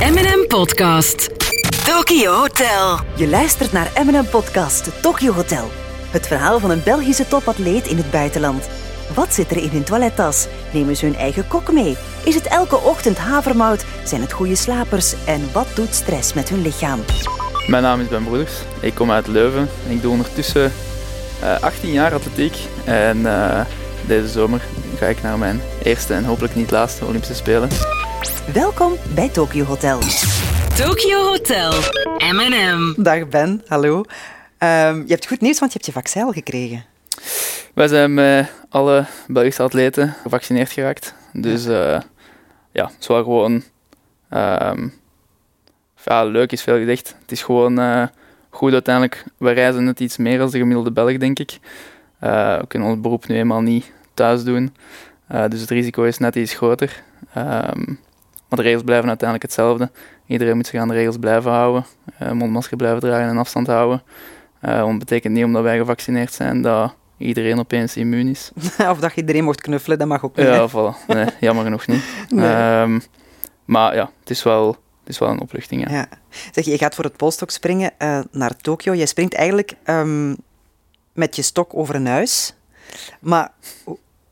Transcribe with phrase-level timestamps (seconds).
[0.00, 1.28] M&M Podcast.
[1.84, 2.98] Tokyo Hotel.
[3.16, 5.70] Je luistert naar M&M Podcast Tokyo Hotel.
[6.10, 8.68] Het verhaal van een Belgische topatleet in het buitenland.
[9.14, 10.46] Wat zit er in hun toilettas?
[10.72, 11.96] Nemen ze hun eigen kok mee?
[12.24, 13.84] Is het elke ochtend havermout?
[14.04, 15.14] Zijn het goede slapers?
[15.24, 17.00] En wat doet stress met hun lichaam?
[17.66, 18.54] Mijn naam is Ben Broeders.
[18.80, 19.68] Ik kom uit Leuven.
[19.88, 20.72] Ik doe ondertussen
[21.40, 22.56] eh, 18 jaar atletiek.
[22.84, 23.60] En eh,
[24.06, 24.60] deze zomer
[24.98, 27.85] ga ik naar mijn eerste en hopelijk niet laatste Olympische Spelen.
[28.52, 29.98] Welkom bij Tokyo Hotel.
[30.76, 31.70] Tokyo Hotel.
[32.18, 33.02] M&M.
[33.02, 34.04] Dag Ben, hallo.
[34.58, 36.84] Ehm, je hebt goed nieuws, want je hebt je vaccin al gekregen.
[37.74, 41.14] Wij zijn met alle Belgische atleten gevaccineerd geraakt.
[41.32, 42.00] Dus eh,
[42.72, 43.62] ja, het is wel gewoon...
[44.28, 44.88] ehm,
[46.04, 47.16] ja, leuk is veel gezegd.
[47.22, 48.06] Het is gewoon eh,
[48.50, 49.24] goed uiteindelijk.
[49.38, 51.58] We reizen net iets meer als de gemiddelde Belg, denk ik.
[52.18, 54.74] Eh, we kunnen ons beroep nu eenmaal niet thuis doen.
[55.28, 57.02] Eh, dus het risico is net iets groter.
[57.34, 57.94] Ehm,
[58.48, 59.90] maar de regels blijven uiteindelijk hetzelfde.
[60.26, 61.86] Iedereen moet zich aan de regels blijven houden.
[62.18, 64.02] Eh, mondmasker blijven dragen en afstand houden.
[64.60, 68.50] Eh, want het betekent niet omdat wij gevaccineerd zijn dat iedereen opeens immuun is.
[68.90, 70.46] of dat je iedereen mocht knuffelen, dat mag ook niet.
[70.46, 71.06] Ja, voilà.
[71.06, 72.04] Nee, jammer genoeg niet.
[72.28, 72.52] Nee.
[72.52, 73.00] Ehm,
[73.64, 75.90] maar ja, het is wel, het is wel een opluchting.
[75.90, 75.94] Ja.
[75.94, 76.08] Ja.
[76.52, 78.94] Zeg, je gaat voor het polstok springen eh, naar Tokio.
[78.94, 80.34] Jij springt eigenlijk ehm,
[81.12, 82.54] met je stok over een huis.
[83.20, 83.52] Maar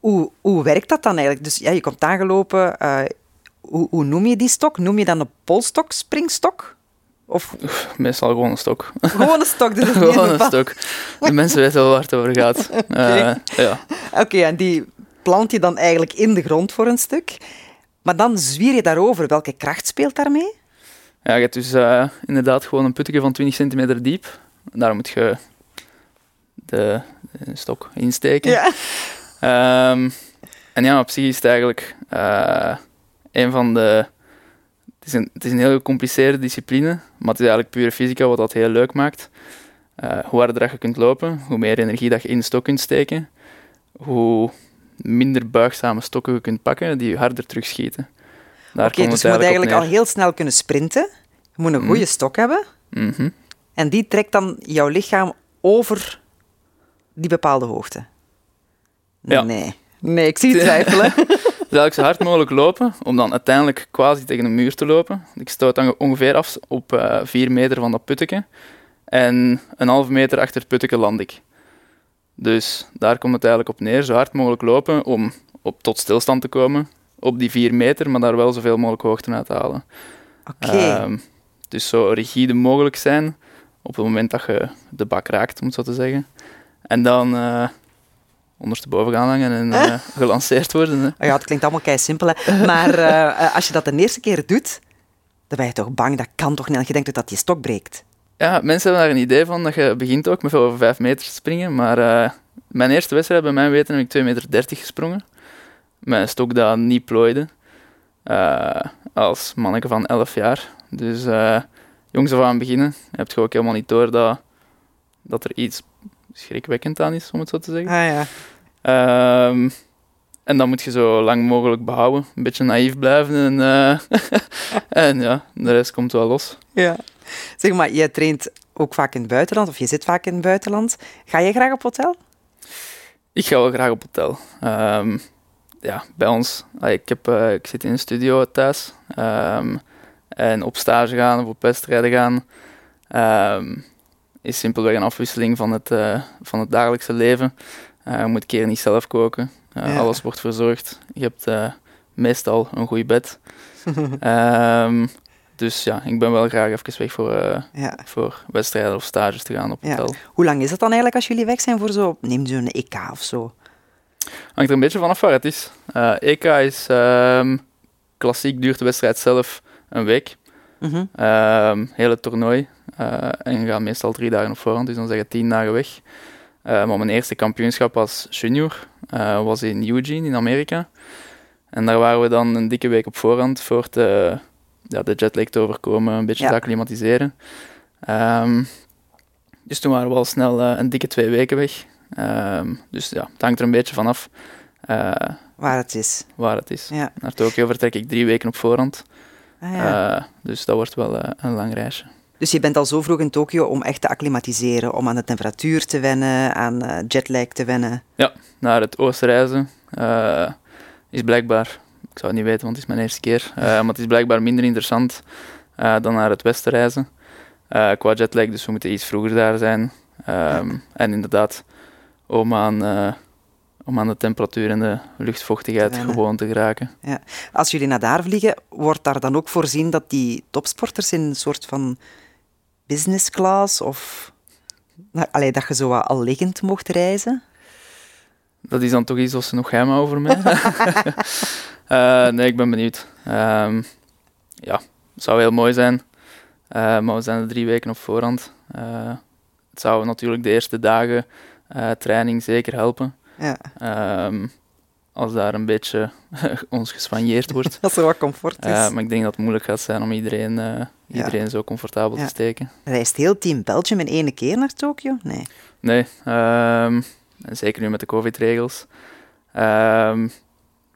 [0.01, 1.45] hoe, hoe, werkt dat dan eigenlijk?
[1.45, 2.79] Dus ja, je komt aangelopen.
[2.79, 3.03] eh,
[3.69, 4.79] hoe, hoe noem je die stok?
[4.79, 6.77] Noem je dan een polstok, springstok?
[7.27, 7.57] Of
[7.97, 8.93] Meestal gewoon een stok.
[9.01, 9.75] gewoon een stok?
[9.75, 10.75] Dus dat is niet gewoon een stok.
[11.21, 12.71] De mensen weten wel waar het over gaat.
[12.89, 13.81] Eh, ja.
[14.13, 14.85] Oké, en die
[15.23, 17.37] plant je dan eigenlijk in de grond voor een stuk.
[18.03, 19.27] Maar dan zwier je daarover.
[19.27, 20.55] Welke kracht speelt daarmee?
[21.25, 24.39] ja, je hebt dus eh, inderdaad gewoon een putje van 20 centimeter diep.
[24.73, 25.37] Daar moet je
[26.55, 27.01] de,
[27.45, 28.51] de stok insteken.
[28.51, 28.71] Ja.
[29.41, 30.11] Ehm,
[30.73, 32.77] en ja, op zich is het eigenlijk eh,
[33.35, 34.07] een van de.
[34.99, 38.27] Het is, een, het is een heel gecompliceerde discipline, maar het is eigenlijk pure fysica
[38.27, 39.31] wat dat heel leuk maakt.
[39.95, 42.65] Eh, hoe harder dat je kunt lopen, hoe meer energie dat je in de stok
[42.65, 43.29] kunt steken,
[43.97, 44.51] hoe
[44.97, 48.09] minder buigzame stokken je kunt pakken die je harder terugschieten.
[48.73, 51.09] Daar Oké, dus je moet eigenlijk al heel snel kunnen sprinten.
[51.57, 52.65] Je moet een goede stok hebben.
[52.91, 53.29] Mhm.
[53.75, 56.21] En die trekt dan jouw lichaam over
[57.13, 58.05] die bepaalde hoogte.
[59.21, 59.43] Ja.
[59.43, 59.75] Nee.
[60.01, 61.15] Nee, ik zie het twijfelen.
[61.75, 65.27] Dus eigenlijk zo hard mogelijk lopen, om dan uiteindelijk quasi tegen een muur te lopen.
[65.35, 68.45] Ik stoot dan ongeveer af op eh 4 meter van dat putteke.
[69.05, 71.41] En een halve meter achter het putteke land ik.
[72.35, 76.41] Dus daar komt het eigenlijk op neer, zo hard mogelijk lopen om op, tot stilstand
[76.41, 79.85] te komen op die 4 meter, maar daar wel zoveel mogelijk hoogte uit te halen.
[80.51, 80.77] Oké.
[80.77, 81.17] Ehm,
[81.69, 83.37] dus zo rigide mogelijk zijn
[83.83, 86.27] op het moment dat je de bak raakt, om het zo te zeggen.
[86.83, 87.69] En dan eh
[88.57, 91.15] ondersteboven gaan hangen en eh, gelanceerd worden.
[91.17, 91.27] Hè.
[91.27, 92.57] Ja, het klinkt allemaal kei simpel, hè.
[92.67, 94.81] Maar eh, eh, als je dat de eerste keer doet,
[95.49, 96.17] dan ben je toch bang.
[96.17, 96.77] Dat kan toch niet?
[96.77, 98.05] Want Je denkt dat je stok breekt.
[98.37, 101.27] Ja, mensen hebben daar een idee van dat je begint ook met over 5 meter
[101.27, 101.75] te springen.
[101.75, 101.97] Maar
[102.67, 105.25] mijn eerste wedstrijd, bij mijn weten, heb ik 2,30 meter gesprongen.
[105.99, 107.49] Met een stok dat niet plooide.
[109.13, 110.69] Als manneke van 11 jaar.
[110.91, 111.25] Dus
[112.11, 114.41] jongs af aan beginnen, heb je ook helemaal niet door dat,
[115.23, 115.83] dat er iets
[116.39, 117.91] schrikwekkend aan is, om het zo te zeggen.
[117.91, 118.27] Ah ja.
[118.83, 119.69] Ehm,
[120.45, 122.27] en dan moet je zo lang mogelijk behouden.
[122.35, 123.35] Een beetje naïef blijven.
[123.35, 123.99] En, eh,
[125.09, 126.59] en ja, de rest komt wel los.
[126.73, 126.97] ja.
[127.57, 130.43] Zeg maar, jij traint ook vaak in het buitenland, of je zit vaak in het
[130.43, 130.97] buitenland.
[131.25, 132.17] Ga je graag op hotel?
[133.33, 134.39] Ik ga wel graag op hotel.
[134.61, 135.19] Ehm,
[135.81, 136.65] ja, bij ons.
[136.81, 138.93] ah, Ik, heb, eh, ik zit in een studio thuis.
[139.15, 139.77] Ehm,
[140.29, 142.45] en op stage gaan of op wedstrijden gaan
[144.45, 147.55] is simpelweg een afwisseling van het, eh, van het dagelijkse leven.
[148.03, 149.51] Eh, je moet een keer niet zelf koken.
[149.73, 149.99] Eh, Ja.
[149.99, 150.99] Alles wordt verzorgd.
[151.15, 151.73] Je hebt
[152.15, 153.39] meestal een goed bed.
[154.21, 155.07] Ehm,
[155.57, 157.33] dus ja, ik ben wel graag even weg voor,
[157.73, 157.99] Ja.
[158.05, 159.89] voor wedstrijden of stages te gaan op Ja.
[159.91, 160.15] hotel.
[160.27, 162.17] Hoe lang is het dan eigenlijk als jullie weg zijn voor zo...
[162.21, 163.55] Neem zo'n EK of zo.
[164.55, 165.71] Hangt er een beetje vanaf waar het is.
[166.19, 167.57] EK is ehm,
[168.19, 170.37] klassiek, duurt de wedstrijd zelf een week.
[171.15, 172.69] Ehm hele toernooi.
[172.97, 175.73] Eh, en je gaat meestal drie dagen op voorhand, dus dan zeg je tien dagen
[175.73, 176.01] weg.
[176.63, 180.89] Eh, maar mijn eerste kampioenschap als junior eh, was in Eugene in Amerika.
[181.71, 184.39] En daar waren we dan een dikke week op voorhand voor te,
[184.83, 186.51] ja, de jetlag te overkomen, een beetje Ja.
[186.51, 187.35] te acclimatiseren.
[188.01, 188.63] Ehm,
[189.63, 191.85] dus toen waren we al snel eh, een dikke twee weken weg.
[192.11, 194.29] Ehm, dus ja, het hangt er een beetje vanaf
[194.81, 195.13] eh
[195.57, 196.25] Waar het is.
[196.35, 196.89] waar het is.
[196.93, 197.13] Ja.
[197.21, 199.05] Naar Tokio vertrek ik drie weken op voorhand.
[199.61, 200.17] Ah, ja.
[200.17, 202.05] Eh, dus dat wordt wel eh, een lang reisje.
[202.39, 205.25] Dus je bent al zo vroeg in Tokio om echt te acclimatiseren, om aan de
[205.25, 208.03] temperatuur te wennen, aan eh, jetlag te wennen.
[208.15, 210.51] Ja, naar het oosten reizen eh,
[211.11, 211.67] is blijkbaar
[212.03, 213.53] Ik zou het niet weten, want het is mijn eerste keer.
[213.57, 215.23] Eh, maar het is blijkbaar minder interessant
[215.77, 217.09] eh, dan naar het westen reizen.
[217.69, 219.93] Eh, qua jetlag, dus we moeten iets vroeger daar zijn.
[220.25, 221.65] Ehm, En inderdaad,
[222.27, 223.13] om aan, eh,
[223.85, 226.91] om aan de temperatuur en de luchtvochtigheid gewoon te geraken.
[227.01, 227.21] Ja.
[227.53, 231.37] Als jullie naar daar vliegen, wordt daar dan ook voorzien dat die topsporters in een
[231.37, 231.97] soort van
[232.87, 234.33] business class of...
[235.13, 237.43] Nou, allee, dat je zo wat al liggend mocht reizen?
[238.61, 240.43] Dat is dan toch iets als ze nog geheim voor mij.
[241.85, 243.07] Eh, nee, ik ben benieuwd.
[243.25, 243.83] Ehm,
[244.55, 244.81] ja,
[245.15, 246.03] het zou heel mooi zijn.
[246.69, 248.53] Eh, maar we zijn er drie weken op voorhand.
[248.71, 249.13] Eh,
[249.71, 251.27] het zou natuurlijk de eerste dagen
[251.99, 253.15] training zeker helpen.
[253.39, 254.47] Ja, Ehm,
[255.13, 256.11] als daar een beetje
[256.69, 257.79] ons gespanjeerd wordt.
[257.83, 258.71] als er wat comfort is.
[258.73, 262.17] Eh, maar ik denk dat het moeilijk gaat zijn om iedereen, eh, iedereen zo comfortabel
[262.19, 262.23] Ja.
[262.23, 262.71] te steken.
[262.85, 265.17] Reist heel team Belgium in één keer naar Tokio?
[265.23, 265.47] Nee.
[265.81, 267.05] Nee, en
[267.51, 268.87] zeker nu met de COVID-regels.
[269.53, 270.29] Ehm,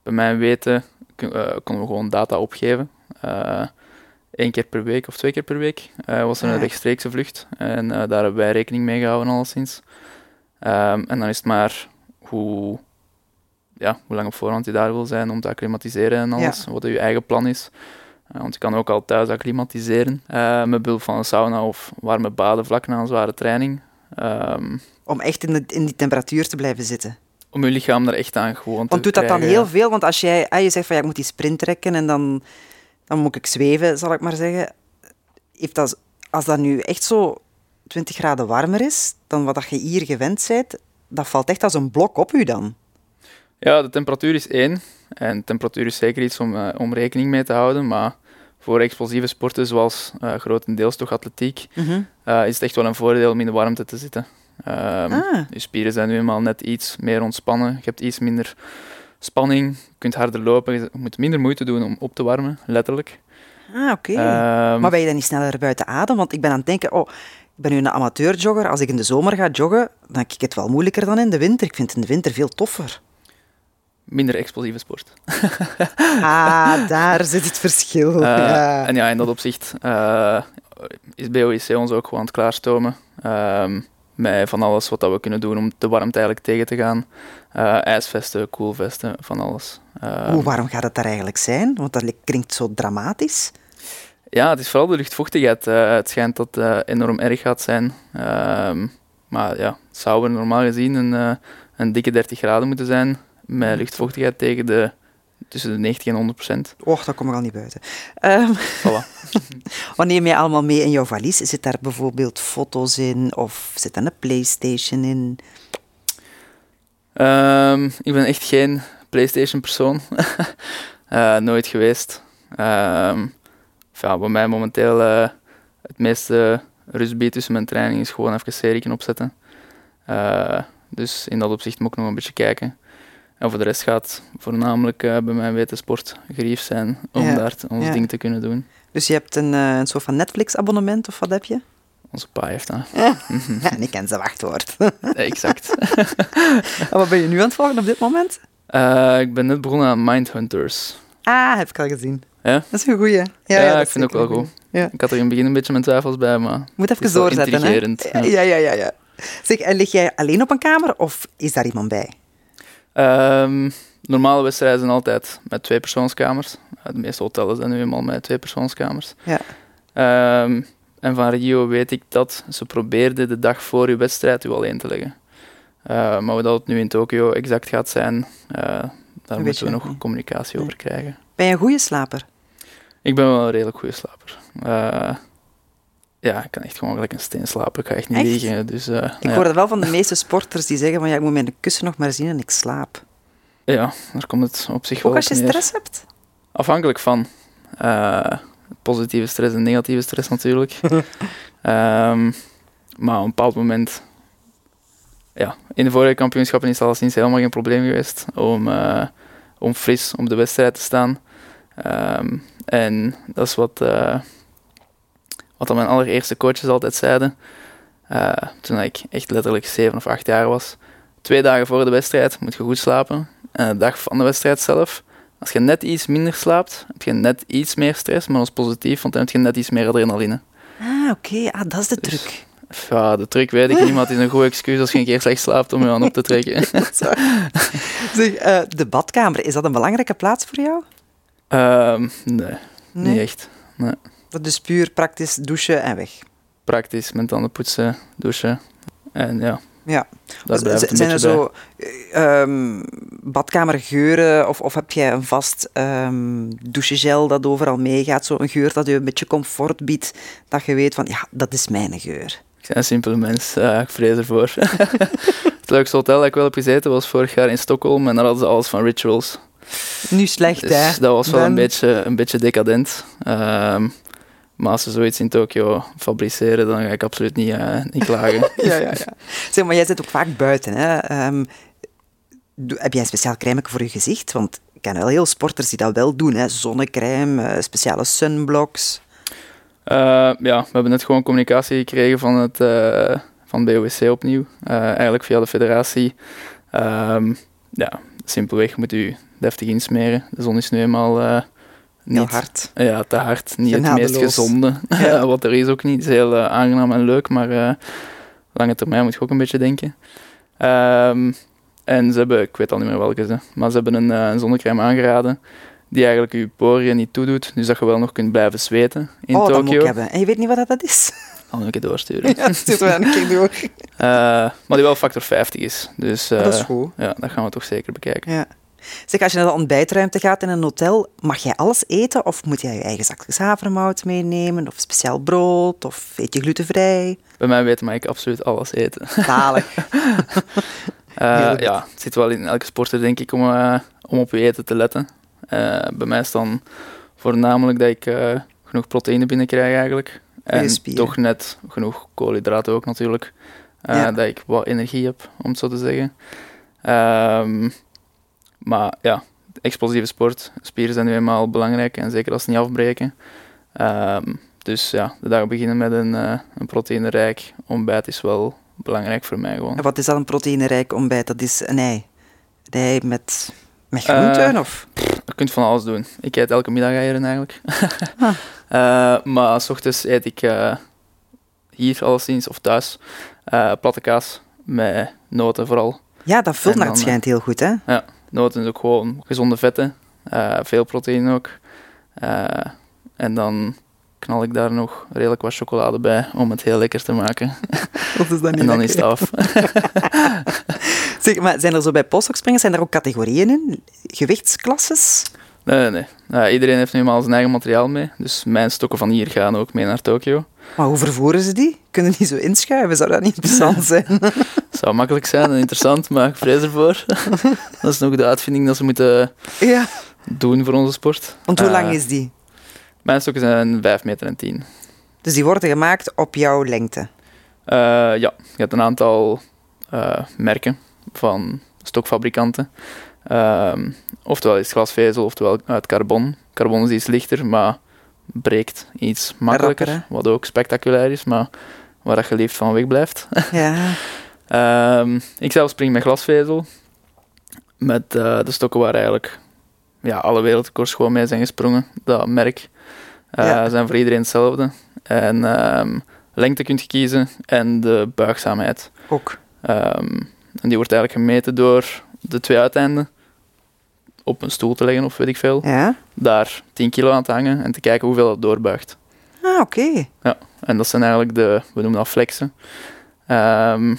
[0.02, 0.84] bij mijn weten
[1.17, 1.29] eh,
[1.64, 2.91] konden we gewoon data opgeven.
[4.31, 6.61] Eén keer per week of twee keer per week was er een Ah.
[6.61, 7.46] rechtstreekse vlucht.
[7.58, 9.82] En daar hebben wij rekening mee gehouden, alleszins.
[10.58, 11.88] Ehm, en dan is het maar
[12.28, 12.78] hoe,
[13.78, 16.64] ja, hoe lang op voorhand je daar wil zijn om te acclimatiseren en alles.
[16.64, 17.70] Wat je eigen plan is.
[18.32, 21.92] Eh, want je kan ook al thuis acclimatiseren eh, met behulp van een sauna of
[22.00, 23.80] warme baden vlak na een zware training.
[24.14, 27.16] Ehm, Om echt in, de, in die temperatuur te blijven zitten.
[27.50, 29.90] om je lichaam er echt aan gewoon te Want doet dat dan heel veel?
[29.90, 32.42] Want als jij ah, je zegt van ja, ik moet die sprint trekken en dan,
[33.04, 34.72] dan moet ik zweven, zal ik maar zeggen.
[35.52, 35.98] Heeft dat,
[36.31, 37.36] als dat nu echt zo
[37.86, 40.74] 20 graden warmer is dan wat dat je hier gewend bent,
[41.08, 42.75] dat valt echt als een blok op u dan.
[43.58, 44.81] Ja, de temperatuur is één.
[45.08, 47.87] En temperatuur is zeker iets om, eh, om rekening mee te houden.
[47.87, 48.16] Maar
[48.58, 51.66] voor explosieve sporten, zoals eh, grotendeels toch atletiek,
[52.25, 54.26] eh, is het echt wel een voordeel om in de warmte te zitten.
[54.64, 55.38] Ehm, Ah.
[55.50, 57.72] Je spieren zijn nu eenmaal net iets meer ontspannen.
[57.72, 58.55] Je hebt iets minder
[59.19, 59.76] spanning.
[59.76, 60.75] Je kunt harder lopen.
[60.75, 63.19] Je moet minder moeite doen om op te warmen, letterlijk.
[63.75, 64.12] Ah, oké.
[64.12, 66.16] Ehm, Maar ben je dan niet sneller buiten adem?
[66.16, 67.08] Want ik ben aan het denken, oh,
[67.58, 68.69] ik ben nu een amateurjogger.
[68.69, 71.31] Als ik in de zomer ga joggen, dan heb ik het wel moeilijker dan in
[71.31, 71.66] de winter.
[71.66, 73.00] Ik vind het in de winter veel toffer.
[74.05, 75.12] minder explosieve sport.
[76.22, 78.12] Ah, daar zit het verschil.
[78.14, 78.87] Eh, ja.
[78.87, 80.43] En ja, in dat opzicht eh,
[81.14, 82.96] is BOIC ons ook gewoon aan het klaarstomen.
[83.22, 83.81] Ehm,
[84.14, 87.06] met van alles wat dat we kunnen doen om de warmte eigenlijk tegen te gaan.
[87.52, 89.81] Eh, ijsvesten, koelvesten, van alles.
[90.00, 91.75] Ehm, Hoe warm gaat het daar eigenlijk zijn?
[91.75, 93.50] Want dat klinkt zo dramatisch.
[94.30, 95.66] Ja, het is vooral de luchtvochtigheid.
[95.66, 97.92] Eh, het schijnt dat het enorm erg gaat zijn.
[98.12, 98.86] Ehm,
[99.28, 101.36] maar ja, het zou er normaal gezien een, eh,
[101.76, 103.19] een dikke 30 graden moeten zijn.
[103.46, 104.90] Met luchtvochtigheid tegen de,
[105.48, 106.75] tussen de 90 en 100 procent.
[106.84, 107.80] Och, daar kom ik al niet buiten.
[108.80, 109.06] Voilà.
[109.96, 111.36] wat neem je allemaal mee in jouw valies?
[111.36, 113.36] Zit daar bijvoorbeeld foto's in?
[113.36, 115.38] Of zit er een Playstation in?
[117.12, 120.00] Ehm, ik ben echt geen PlayStation-persoon.
[121.08, 122.22] Eh, nooit geweest.
[122.56, 123.31] Ehm, of
[124.00, 125.28] ja, wat mij momenteel eh,
[125.82, 129.32] het meeste rust biedt tussen mijn training is gewoon even serieken opzetten.
[130.04, 132.76] Eh, dus in dat opzicht moet ik nog een beetje kijken.
[133.38, 137.34] En voor de rest gaat voornamelijk eh, bij mijn weten sport gerief zijn om Ja,
[137.34, 137.92] daar ons ja.
[137.92, 138.66] ding te kunnen doen.
[138.92, 141.60] Dus je hebt een, een soort van Netflix-abonnement, of wat heb je?
[142.10, 142.80] Onze pa heeft dat.
[142.94, 143.16] Ja,
[143.70, 144.76] en ik ken zijn wachtwoord.
[145.12, 145.74] exact.
[146.90, 148.40] en wat ben je nu aan het volgen op dit moment?
[149.20, 150.96] Ik ben net begonnen aan Mindhunters.
[151.22, 152.22] Ah, heb ik al gezien.
[152.48, 152.62] Ja?
[152.70, 153.22] Dat is een goeie.
[153.44, 154.48] Ja, ik vind het ook wel goed.
[154.70, 154.88] Ja.
[154.92, 157.62] Ik had er in het begin een beetje mijn twijfels bij, maar Moet even doorzetten,
[157.62, 157.69] hè?
[158.20, 158.24] ja.
[158.24, 158.90] Ja, ja, ja, ja.
[159.43, 162.10] Zeg, en lig jij alleen op een kamer of is daar iemand bij?
[162.93, 163.70] Ehm,
[164.02, 166.56] normale wedstrijden zijn altijd met twee persoonskamers.
[166.82, 169.14] Eh, De meeste hotels zijn nu eenmaal met twee persoonskamers.
[169.22, 169.38] Ja.
[169.93, 170.62] Ehm,
[171.00, 174.78] en van Rio weet ik dat ze probeerden de dag voor je wedstrijd u alleen
[174.78, 175.14] te leggen.
[175.82, 178.62] Eh, maar hoe dat het nu in Tokio exact gaat zijn, eh,
[179.26, 179.98] daar moeten we nog nog niet.
[179.98, 180.64] communicatie Nee.
[180.64, 181.17] over krijgen.
[181.34, 182.24] Ben je een goede slaper?
[183.02, 184.38] Ik ben wel een redelijk goede slaper.
[184.62, 185.17] Eh,
[186.20, 187.82] ja, ik kan echt gewoon gelijk een steen slapen.
[187.82, 188.26] Ik ga echt niet Echt?
[188.26, 188.67] liegen.
[188.67, 189.34] Dus, eh, Ik ja.
[189.34, 191.84] hoor dat wel van de meeste sporters die zeggen van ja, ik moet mijn kussen
[191.84, 193.02] nog maar zien en ik slaap.
[193.64, 195.48] ja, daar komt het op zich wel Ook als je neer.
[195.48, 196.05] stress hebt?
[196.52, 197.26] Afhankelijk van.
[197.78, 198.32] eh,
[198.82, 200.81] positieve stress en negatieve stress natuurlijk.
[201.62, 202.32] Ehm,
[202.98, 204.02] maar op een bepaald moment...
[205.34, 208.69] Ja, in de vorige kampioenschappen is het helemaal geen probleem geweest om,
[209.58, 211.19] om fris op de wedstrijd te staan.
[211.74, 212.36] Ehm,
[212.69, 214.20] en dat is wat, eh,
[215.56, 217.37] wat mijn allereerste coaches altijd zeiden.
[218.08, 220.77] eh, toen ik echt letterlijk 7 of 8 jaar was.
[221.22, 223.29] Twee dagen voor de wedstrijd moet je goed slapen.
[223.53, 225.03] En de dag van de wedstrijd zelf
[225.39, 229.03] als je net iets minder slaapt, heb je net iets meer stress, maar is positief,
[229.03, 230.41] want dan heb je net iets meer adrenaline.
[230.81, 231.51] Ah, oké.
[231.51, 232.46] Ah, dat is de Dus- truc.
[232.91, 235.05] Ja, de truc weet ik niet, maar het is een goed excuus als je een
[235.05, 236.65] keer slecht slaapt om je aan op te trekken.
[238.15, 240.82] zeg, eh, de badkamer, is dat een belangrijke plaats voor jou?
[241.48, 242.56] Ehm, nee,
[242.93, 243.12] Nee?
[243.12, 243.48] niet echt.
[244.28, 246.10] Dat is puur praktisch douchen en weg.
[246.64, 248.60] Praktisch, met tanden poetsen, douchen.
[249.12, 250.06] En ja, Ja.
[250.44, 252.82] daar blijft het zijn er zo eh, ehm,
[253.22, 258.24] badkamergeuren of, of heb jij een vast ehm douchegel dat overal meegaat?
[258.26, 260.12] Zo'n geur dat je een beetje comfort biedt,
[260.48, 262.43] dat je weet van ja, dat is mijn geur.
[262.60, 264.52] Ik ben een simpele mens, eh, ik vrees ervoor.
[265.60, 268.24] het leukste hotel dat ik wel heb gezeten was vorig jaar in Stockholm en daar
[268.24, 269.38] hadden ze alles van rituals.
[270.10, 271.01] Nu slecht, Dus hè?
[271.01, 273.05] dat was wel een beetje, een beetje decadent.
[273.22, 273.89] Ehm,
[274.56, 278.51] maar als ze zoiets in Tokio fabriceren, dan ga ik absoluut niet, eh, niet klagen.
[278.56, 279.13] Ja, ja, ja.
[279.51, 280.96] Zeg, maar jij zit ook vaak buiten, hè?
[280.98, 281.44] Ehm,
[282.67, 284.32] heb jij een speciaal crème voor je gezicht?
[284.32, 286.48] Want ik ken wel heel sporters die dat wel doen, hè?
[286.48, 289.01] Zonnecrème, eh, speciale sunblocks.
[289.84, 289.96] Eh,
[290.39, 294.44] ja, we hebben net gewoon communicatie gekregen van het uh, van BOWC opnieuw.
[294.70, 296.15] Uh, eigenlijk via de federatie.
[296.75, 297.37] Um,
[297.70, 300.25] ja, simpelweg moet u deftig insmeren.
[300.31, 301.41] De zon is nu eenmaal uh,
[302.05, 302.70] niet heel hard.
[302.75, 303.55] Ja, te hard.
[303.56, 304.11] Niet Genadeloos.
[304.11, 304.73] het meest gezonde.
[304.89, 305.27] Ja.
[305.27, 305.97] Wat er is ook niet.
[305.97, 307.70] Het is heel uh, aangenaam en leuk, maar uh,
[308.53, 309.94] lange termijn moet je ook een beetje denken.
[310.58, 311.35] Um,
[311.85, 314.39] en ze hebben, ik weet al niet meer welke ze, maar ze hebben een, een
[314.39, 315.39] zonnecrème aangeraden
[315.89, 319.37] die eigenlijk je poriën niet toedoet, dus dat je wel nog kunt blijven zweten in
[319.37, 319.56] oh, Tokio.
[319.56, 320.11] dat moet ik hebben.
[320.11, 321.11] En je weet niet wat dat is?
[321.50, 322.36] Al een keer doorsturen.
[322.36, 323.50] ja, stuur wel een keer door.
[323.62, 323.69] Uh,
[324.67, 325.90] maar die wel factor 50 is.
[325.96, 326.90] Dus dat is goed.
[326.96, 328.32] Ja, dat gaan we toch zeker bekijken.
[328.32, 328.46] Ja.
[329.06, 332.44] Zeg, als je naar de ontbijtruimte gaat in een hotel, mag jij alles eten of
[332.44, 337.19] moet jij je eigen zakjes havermout meenemen of speciaal brood of eet je glutenvrij?
[337.38, 339.08] Bij mij weten mag ik absoluut alles eten.
[339.08, 339.76] Zalig.
[339.76, 343.78] uh, ja, het zit wel in elke sporter denk ik om, uh,
[344.08, 345.08] om op je eten te letten.
[345.50, 346.62] Uh, bij mij is dan
[347.17, 348.14] voornamelijk dat ik
[348.64, 350.20] genoeg proteïne binnenkrijg eigenlijk.
[350.48, 353.32] En toch net genoeg koolhydraten ook natuurlijk.
[353.90, 354.12] Uh, ja.
[354.12, 356.12] Dat ik wat energie heb, om het zo te zeggen.
[357.43, 357.72] Um,
[358.58, 359.22] maar ja,
[359.60, 360.52] explosieve sport.
[360.60, 363.14] Spieren zijn nu eenmaal belangrijk en zeker als ze niet afbreken.
[363.81, 369.24] Um, dus ja, de dag beginnen met een, uh, een proteïnerijk ontbijt is wel belangrijk
[369.24, 369.76] voor mij gewoon.
[369.76, 371.26] En wat is dat een proteïnerijk ontbijt?
[371.26, 372.06] Dat is een ei.
[372.70, 373.52] Een ei met,
[373.88, 374.86] met groenten uh, of?
[375.38, 376.06] Kunt van alles doen.
[376.20, 377.60] Ik eet elke middag eieren eigenlijk.
[378.18, 378.34] ah.
[378.70, 380.74] uh, maar s ochtends eet ik uh,
[381.70, 382.98] hier alleszins of thuis
[383.52, 386.00] uh, platte kaas met noten vooral.
[386.22, 387.74] Ja, dat vult naar het schijnt heel goed, hè?
[387.86, 389.94] Ja, noten is ook gewoon gezonde vetten.
[390.62, 391.48] Veel proteïne ook.
[393.16, 393.74] En dan
[394.18, 397.54] knal ik daar nog redelijk wat chocolade bij om het heel lekker te maken.
[398.18, 398.82] Dat is dan niet en dan lekker.
[398.82, 399.30] is het af.
[401.37, 403.82] Maar zijn er zo bij postdoc-springen, zijn er ook categorieën in?
[404.03, 405.23] Gewichtsklasses?
[405.65, 406.53] Nee, nee, nee.
[406.53, 408.11] Iedereen heeft nu eenmaal zijn eigen materiaal mee.
[408.19, 410.44] Dus mijn stokken van hier gaan ook mee naar Tokio.
[410.77, 411.81] Maar hoe vervoeren ze die?
[411.91, 412.97] Kunnen die zo inschuiven?
[412.97, 414.19] Zou dat niet interessant zijn?
[414.70, 417.05] zou makkelijk zijn en interessant, maar ik vrees ervoor.
[417.82, 419.87] dat is nog de uitvinding dat ze moeten ja.
[420.31, 421.37] doen voor onze sport.
[421.44, 422.31] Want hoe uh, lang is die?
[423.03, 424.65] Mijn stokken zijn 5 meter en 10.
[425.20, 427.01] Dus die worden gemaakt op jouw lengte?
[427.01, 427.08] Uh,
[428.17, 429.41] ja, je hebt een aantal
[429.94, 430.79] uh, merken
[431.12, 432.70] van stokfabrikanten.
[433.32, 436.36] Um, oftewel is glasvezel, oftewel uit carbon.
[436.55, 437.79] Carbon is iets lichter, maar
[438.24, 439.86] breekt iets makkelijker.
[439.86, 441.48] Rapper, wat ook spectaculair is, maar
[442.03, 443.29] waar dat je liefst van weg blijft.
[443.53, 445.00] Ja.
[445.00, 446.65] um, ik zelf spring met glasvezel.
[447.77, 449.38] Met uh, de stokken waar eigenlijk
[450.03, 451.86] ja, alle wereldrecords gewoon mee zijn gesprongen.
[452.05, 452.69] Dat merk.
[453.38, 453.69] Uh, ja.
[453.69, 454.70] zijn voor iedereen hetzelfde.
[455.03, 455.44] En
[455.79, 456.03] um,
[456.34, 458.91] lengte kunt je kiezen en de buigzaamheid.
[459.08, 459.38] Ook.
[459.70, 460.29] Um,
[460.60, 463.08] en die wordt eigenlijk gemeten door de twee uiteinden
[464.24, 465.60] op een stoel te leggen of weet ik veel.
[465.65, 465.96] Ja.
[466.15, 468.96] Daar 10 kilo aan te hangen en te kijken hoeveel het doorbuigt.
[469.43, 469.81] Ah, oké.
[469.81, 470.08] Okay.
[470.22, 472.53] Ja, en dat zijn eigenlijk de, we noemen dat flexen.
[473.29, 473.98] Um,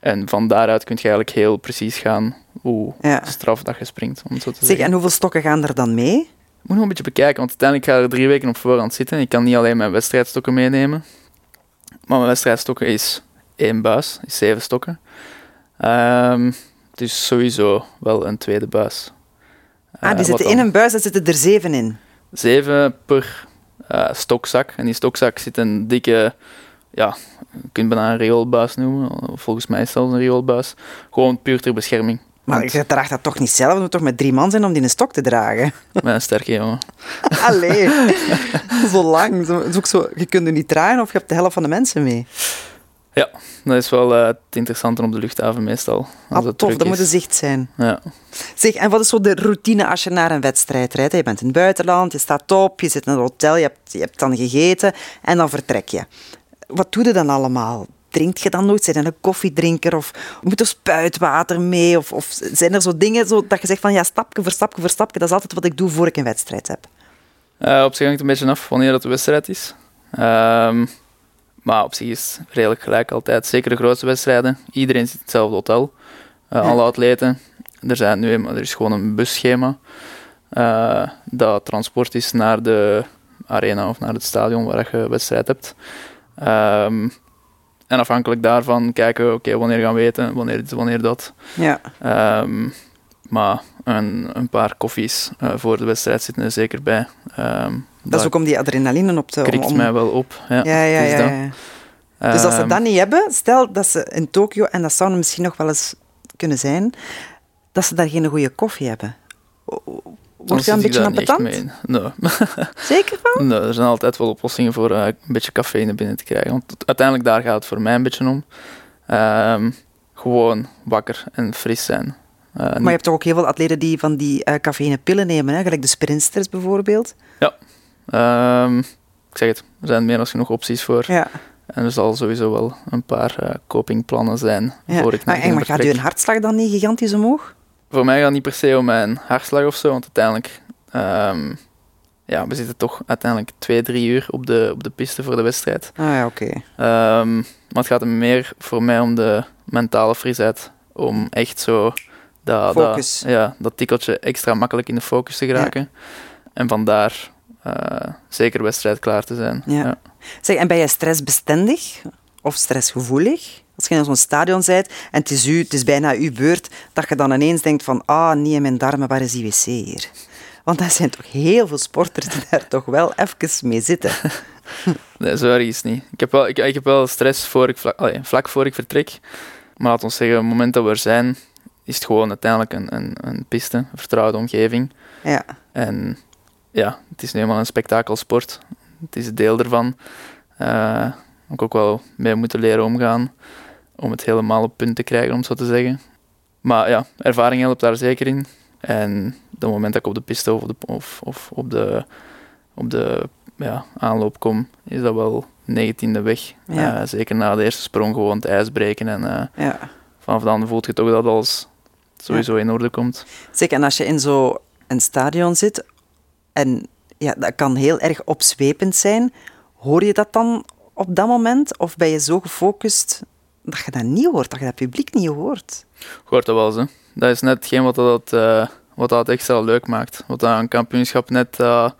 [0.00, 3.24] en van daaruit kun je eigenlijk heel precies gaan hoe ja.
[3.24, 4.22] straf dat je springt.
[4.28, 4.84] Om het zo te zeg, zeggen.
[4.84, 6.18] en hoeveel stokken gaan er dan mee?
[6.18, 8.94] Ik moet nog een beetje bekijken, want uiteindelijk ga ik er drie weken op voorhand
[8.94, 9.18] zitten.
[9.18, 11.04] Ik kan niet alleen mijn wedstrijdstokken meenemen.
[11.88, 13.22] Maar mijn wedstrijdstokken is
[13.56, 15.00] één buis, is zeven stokken.
[15.78, 16.54] Um,
[16.94, 19.12] dus sowieso wel een tweede buis.
[20.00, 21.96] Ah, die uh, zitten in een buis, daar zitten er zeven in?
[22.32, 23.46] Zeven per
[23.90, 24.72] uh, stokzak.
[24.76, 26.34] En die stokzak zit een dikke,
[26.90, 27.16] ja,
[27.50, 29.10] je kunt bijna een rioolbuis noemen.
[29.34, 30.74] Volgens mij is het zelfs een rioolbuis.
[31.10, 32.20] Gewoon puur ter bescherming.
[32.44, 32.72] Maar Want...
[32.72, 33.72] je draagt dat toch niet zelf?
[33.72, 35.72] Je moet toch met drie man zijn om die een stok te dragen?
[35.92, 36.78] Met een sterke jongen.
[37.46, 37.88] Allee,
[38.90, 39.46] zo lang.
[39.46, 41.68] Zo, is zo, je kunt er niet draaien of je hebt de helft van de
[41.68, 42.26] mensen mee.
[43.14, 43.30] Ja,
[43.64, 46.06] dat is wel uh, het interessante op de luchthaven meestal.
[46.30, 47.70] Als ah, tof, dat moet een zicht zijn.
[47.76, 48.00] Ja.
[48.54, 51.14] Zeg, en wat is zo de routine als je naar een wedstrijd rijdt?
[51.14, 53.92] Je bent in het buitenland, je staat op, je zit in een hotel, je hebt,
[53.92, 54.92] je hebt dan gegeten
[55.22, 56.04] en dan vertrek je.
[56.66, 57.86] Wat doe je dan allemaal?
[58.14, 58.84] drinkt je dan nooit?
[58.84, 60.10] Zijn je een koffiedrinker of
[60.42, 61.98] moet er spuitwater mee?
[61.98, 64.80] Of, of zijn er zo dingen zo, dat je zegt van ja, stapje voor stapje
[64.80, 66.86] voor stapje, dat is altijd wat ik doe voor ik een wedstrijd heb.
[67.58, 69.74] Eh, op zich hangt het een beetje af wanneer dat de wedstrijd is.
[70.10, 70.86] Ehm,
[71.64, 73.46] maar op zich is het redelijk gelijk altijd.
[73.46, 74.58] Zeker de grootste wedstrijden.
[74.72, 75.92] Iedereen zit in hetzelfde hotel.
[76.50, 76.60] Ja.
[76.60, 77.38] Alle atleten.
[77.88, 79.76] Er, zijn nu, eenmaal- er is gewoon een busschema.
[80.48, 83.04] eh, dat transport is naar de
[83.46, 85.74] arena of naar het stadion waar je wedstrijd hebt.
[86.34, 87.08] Ehm,
[87.86, 91.32] en afhankelijk daarvan kijken we, oké, wanneer gaan we eten, wanneer dit, wanneer dat.
[91.54, 92.68] Ja, Ehm,
[93.28, 97.06] maar een, een paar koffies eh, voor de wedstrijd zitten er zeker bij.
[97.36, 99.42] Ehm, dat is ook om die adrenaline op te...
[99.42, 100.40] krikt om- mij wel op.
[100.48, 101.16] Ja, Ja, ja, is ja.
[101.18, 101.28] dat.
[102.20, 102.32] ja.
[102.32, 105.16] Dus als ze Ehm, dat niet hebben, stel dat ze in Tokio, en dat zou
[105.16, 105.94] misschien nog wel eens
[106.36, 106.92] kunnen zijn,
[107.72, 109.16] dat ze daar geen goede koffie hebben.
[109.64, 111.40] O- o- dan Word je een beetje ambetant?
[111.82, 112.02] Nee.
[112.76, 113.46] Zeker van?
[113.46, 116.50] nee, er zijn altijd wel oplossingen voor eh, een beetje cafeïne binnen te krijgen.
[116.50, 118.44] Want uiteindelijk daar gaat het voor mij een beetje om.
[119.06, 119.70] Ehm,
[120.14, 122.16] gewoon wakker en fris zijn.
[122.52, 125.54] Eh, Maar je hebt toch ook heel veel atleten die van die eh cafeïnepillen nemen,
[125.54, 125.62] hè?
[125.62, 127.14] gelijk de sprinters bijvoorbeeld.
[128.06, 128.78] Ehm,
[129.30, 131.04] ik zeg het, er zijn meer dan genoeg opties voor.
[131.06, 131.28] Ja.
[131.66, 135.02] En er zal sowieso wel een paar eh, copingplannen zijn ja.
[135.02, 137.54] voor ik naar maar, maar gaat je hartslag dan niet gigantisch omhoog?
[137.90, 141.54] Voor mij gaat het niet per se om mijn hartslag of zo, want uiteindelijk, ehm,
[142.24, 145.42] ja, we zitten toch uiteindelijk twee, drie uur op de, op de piste voor de
[145.42, 145.92] wedstrijd.
[145.96, 146.50] Ah ja, oké.
[146.76, 151.92] Ehm, maar het gaat er meer voor mij om de mentale frisheid, om echt zo
[152.44, 153.20] dat, Focus.
[153.20, 155.90] dat, ja, dat tikkeltje extra makkelijk in de focus te geraken.
[156.52, 157.33] En vandaar eh,
[158.28, 159.62] zeker wedstrijd klaar te zijn.
[159.66, 159.98] Ja.
[160.40, 162.02] Zeg, en ben je stressbestendig
[162.42, 163.62] of stressgevoelig?
[163.76, 166.70] Als je in zo'n stadion bent en het is, u, het is bijna uw beurt,
[166.92, 169.64] dat je dan ineens denkt van ah, niet in mijn darmen, waar is die wc
[169.64, 170.08] hier?
[170.64, 174.10] Want dat zijn toch heel veel sporters die daar toch wel even mee zitten.
[175.18, 176.04] Nee, zo erg is niet.
[176.10, 178.74] Ik heb wel, ik, ik heb wel stress voor ik vlak, allee, vlak voor ik
[178.74, 179.18] vertrek.
[179.76, 181.36] Maar laat ons zeggen, op het moment dat we er zijn,
[181.84, 184.92] is het gewoon uiteindelijk een, een, een piste, een vertrouwde omgeving.
[185.22, 186.18] Ja, En
[186.74, 188.58] ja, het is nu eenmaal een spektakelsport.
[189.00, 189.96] Het is een deel ervan.
[190.56, 191.12] Eh
[191.54, 193.32] ik ook wel mee moeten leren omgaan
[193.96, 196.00] om het helemaal op punt te krijgen, om het zo te zeggen.
[196.60, 198.46] Maar ja, ervaring helpt daar zeker in.
[198.80, 201.70] En op het moment dat ik op de piste of, op de, of, of op
[201.70, 202.04] de,
[202.74, 206.52] op de ja, aanloop kom, is dat wel negentiende weg.
[206.66, 207.00] Ja.
[207.00, 209.08] Eh, zeker na de eerste sprong gewoon het ijs breken.
[209.08, 209.78] En eh, ja.
[210.18, 211.68] vanaf dan voelt je toch dat alles
[212.16, 213.26] sowieso in orde komt.
[213.50, 214.58] Zeg, en als je in zo'n
[214.88, 215.84] stadion zit,
[216.54, 216.86] en
[217.18, 219.32] ja, dat kan heel erg opzwepend zijn,
[219.74, 221.78] hoor je dat dan op dat moment?
[221.78, 223.22] Of ben je zo gefocust
[223.62, 225.84] dat je dat niet hoort, dat je dat publiek niet hoort?
[225.98, 226.90] Ik hoor dat wel eens.
[227.14, 230.24] Dat is net hetgeen wat dat, eh, wat dat extra leuk maakt.
[230.26, 231.94] Wat dat een kampioenschap net dat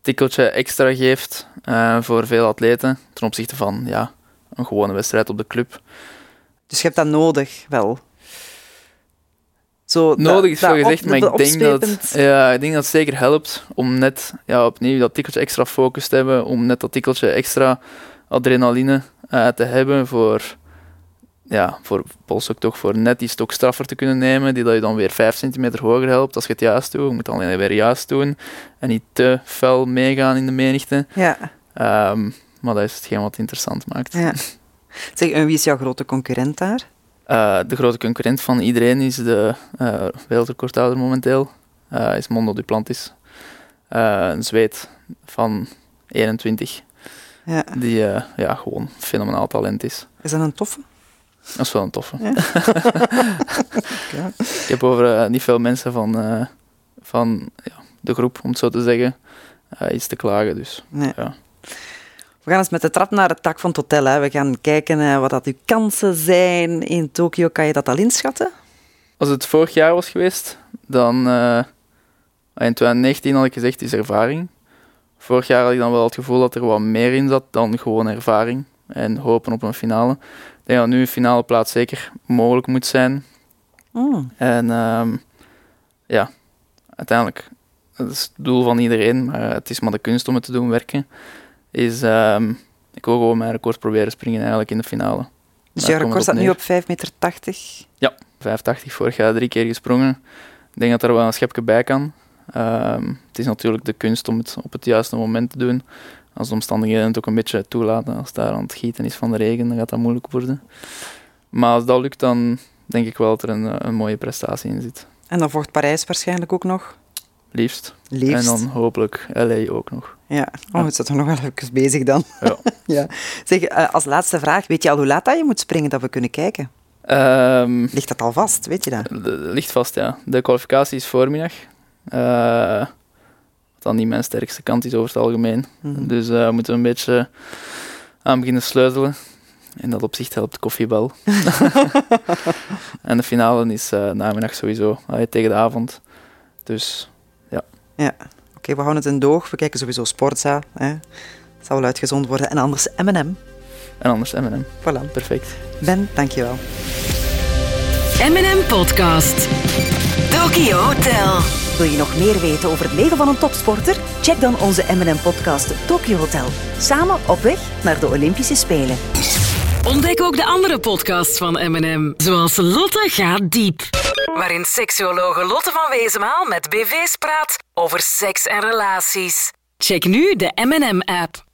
[0.00, 4.12] tikkeltje extra geeft eh, voor veel atleten ten opzichte van ja,
[4.54, 5.80] een gewone wedstrijd op de club.
[6.66, 7.98] Dus je hebt dat nodig, wel.
[9.94, 13.18] Zo, Nodig is veel gezegd, maar ik denk, dat, ja, ik denk dat het zeker
[13.18, 17.28] helpt om net ja, opnieuw dat tikkeltje extra focus te hebben, om net dat tikkeltje
[17.28, 17.78] extra
[18.28, 20.42] adrenaline eh, te hebben voor,
[21.42, 24.74] ja, voor Pols ook toch voor net die stok straffer te kunnen nemen, die dat
[24.74, 27.08] je dan weer 5 centimeter hoger helpt als je het juist doet.
[27.08, 28.38] Je moet alleen weer juist doen
[28.78, 31.06] en niet te fel meegaan in de menigte.
[31.14, 31.38] Ja,
[31.74, 32.30] Ehm,
[32.60, 34.12] maar dat is hetgeen wat het interessant maakt.
[34.12, 34.32] ja.
[35.14, 36.80] Zeg, en wie is jouw grote concurrent daar?
[37.24, 39.54] Eh, de grote concurrent van iedereen is de
[40.28, 41.50] wereldrecordhouder momenteel,
[41.88, 43.12] eh, is Mondo Duplantis.
[43.88, 44.88] Een Zweed
[45.24, 45.66] van
[46.08, 46.80] 21,
[47.44, 47.64] Ja.
[47.78, 47.96] die
[48.36, 50.06] ja, gewoon fenomenaal talent is.
[50.22, 50.80] Is dat een toffe?
[51.56, 52.16] Dat is wel een toffe.
[52.20, 52.32] Ja.
[54.62, 56.12] Ik heb over niet veel mensen van,
[57.02, 59.16] van ja, de groep, om het zo te zeggen,
[59.92, 60.54] iets te klagen.
[60.56, 61.12] Dus Nee.
[61.16, 61.34] ja.
[62.44, 64.04] We gaan eens met de trap naar het dak van het hotel.
[64.04, 64.20] Hè.
[64.20, 67.48] We gaan kijken eh, wat dat uw kansen zijn in Tokio.
[67.48, 68.50] Kan je dat al inschatten?
[69.16, 71.58] Als het vorig jaar was geweest, dan eh,
[72.56, 74.48] in 2019 had ik gezegd, is ervaring.
[75.18, 77.78] Vorig jaar had ik dan wel het gevoel dat er wat meer in zat dan
[77.78, 80.12] gewoon ervaring en hopen op een finale.
[80.12, 83.24] Ik denk dat nu een finale plaats zeker mogelijk moet zijn.
[83.90, 84.32] Hmm.
[84.36, 85.16] En ehm,
[86.06, 86.30] ja,
[86.94, 87.48] uiteindelijk,
[87.96, 90.52] dat is het doel van iedereen, maar het is maar de kunst om het te
[90.52, 91.06] doen werken.
[91.74, 92.50] Is, ehm,
[92.94, 95.26] ik wil gewoon mijn record proberen springen eigenlijk in de finale.
[95.72, 97.08] Dus jouw record staat nu op 5,80 meter.
[98.44, 100.22] 85 vorig jaar drie keer gesprongen.
[100.74, 102.12] Ik denk dat er wel een schepje bij kan.
[102.52, 105.82] Ehm, het is natuurlijk de kunst om het op het juiste moment te doen.
[106.32, 109.14] Als de omstandigheden het ook een beetje toelaten, als het daar aan het gieten is
[109.14, 110.62] van de regen, dan gaat dat moeilijk worden.
[111.48, 114.80] Maar als dat lukt, dan denk ik wel dat er een, een mooie prestatie in
[114.80, 115.06] zit.
[115.28, 116.96] En dan volgt Parijs waarschijnlijk ook nog.
[117.56, 117.94] Liefst.
[118.08, 118.34] Liefst.
[118.34, 120.16] En dan hopelijk LA ook nog.
[120.26, 122.24] Ja, oh, het zit er nog wel even bezig dan.
[122.40, 122.56] Ja.
[122.96, 123.06] ja.
[123.44, 126.00] Zeg, eh, als laatste vraag, weet je al hoe laat dat je moet springen dat
[126.00, 126.70] we kunnen kijken?
[127.00, 129.06] Ehm, Ligt dat al vast, weet je dat?
[129.54, 130.18] ligt vast, ja.
[130.24, 131.52] De kwalificatie is voormiddag.
[132.04, 132.78] Eh,
[133.74, 135.64] wat dan niet mijn sterkste kant is over het algemeen.
[135.80, 136.06] Mhm.
[136.06, 137.28] Dus eh, we moeten een beetje
[138.22, 139.14] aan beginnen sleutelen.
[139.76, 141.12] In dat opzicht helpt de koffiebel.
[143.02, 146.00] en de finale is eh namiddag sowieso, allee, tegen de avond.
[146.62, 147.08] Dus
[147.96, 148.14] Ja.
[148.56, 149.50] Oké, we houden het in doog.
[149.50, 150.60] We kijken sowieso Sportza.
[150.74, 150.86] Hè.
[150.86, 152.50] Het zal wel uitgezonden worden.
[152.50, 153.36] En anders M&M.
[153.98, 154.64] En anders M&M.
[154.80, 155.12] Voilà.
[155.12, 155.46] Perfect.
[155.78, 156.58] Ben, dankjewel.
[158.18, 159.48] M&M Podcast.
[160.30, 161.38] Tokyo Hotel.
[161.78, 163.96] Wil je nog meer weten over het leven van een topsporter?
[164.22, 166.46] Check dan onze M&M-podcast Tokyo Hotel.
[166.78, 168.96] Samen op weg naar de Olympische Spelen.
[169.86, 173.82] Ontdek ook de andere podcasts van M&M, zoals Lotte gaat diep.
[174.32, 179.50] Waarin seksuologe Lotte van Wezenmaal met BV's praat over seks en relaties.
[179.78, 181.44] Check nu de M&M-app.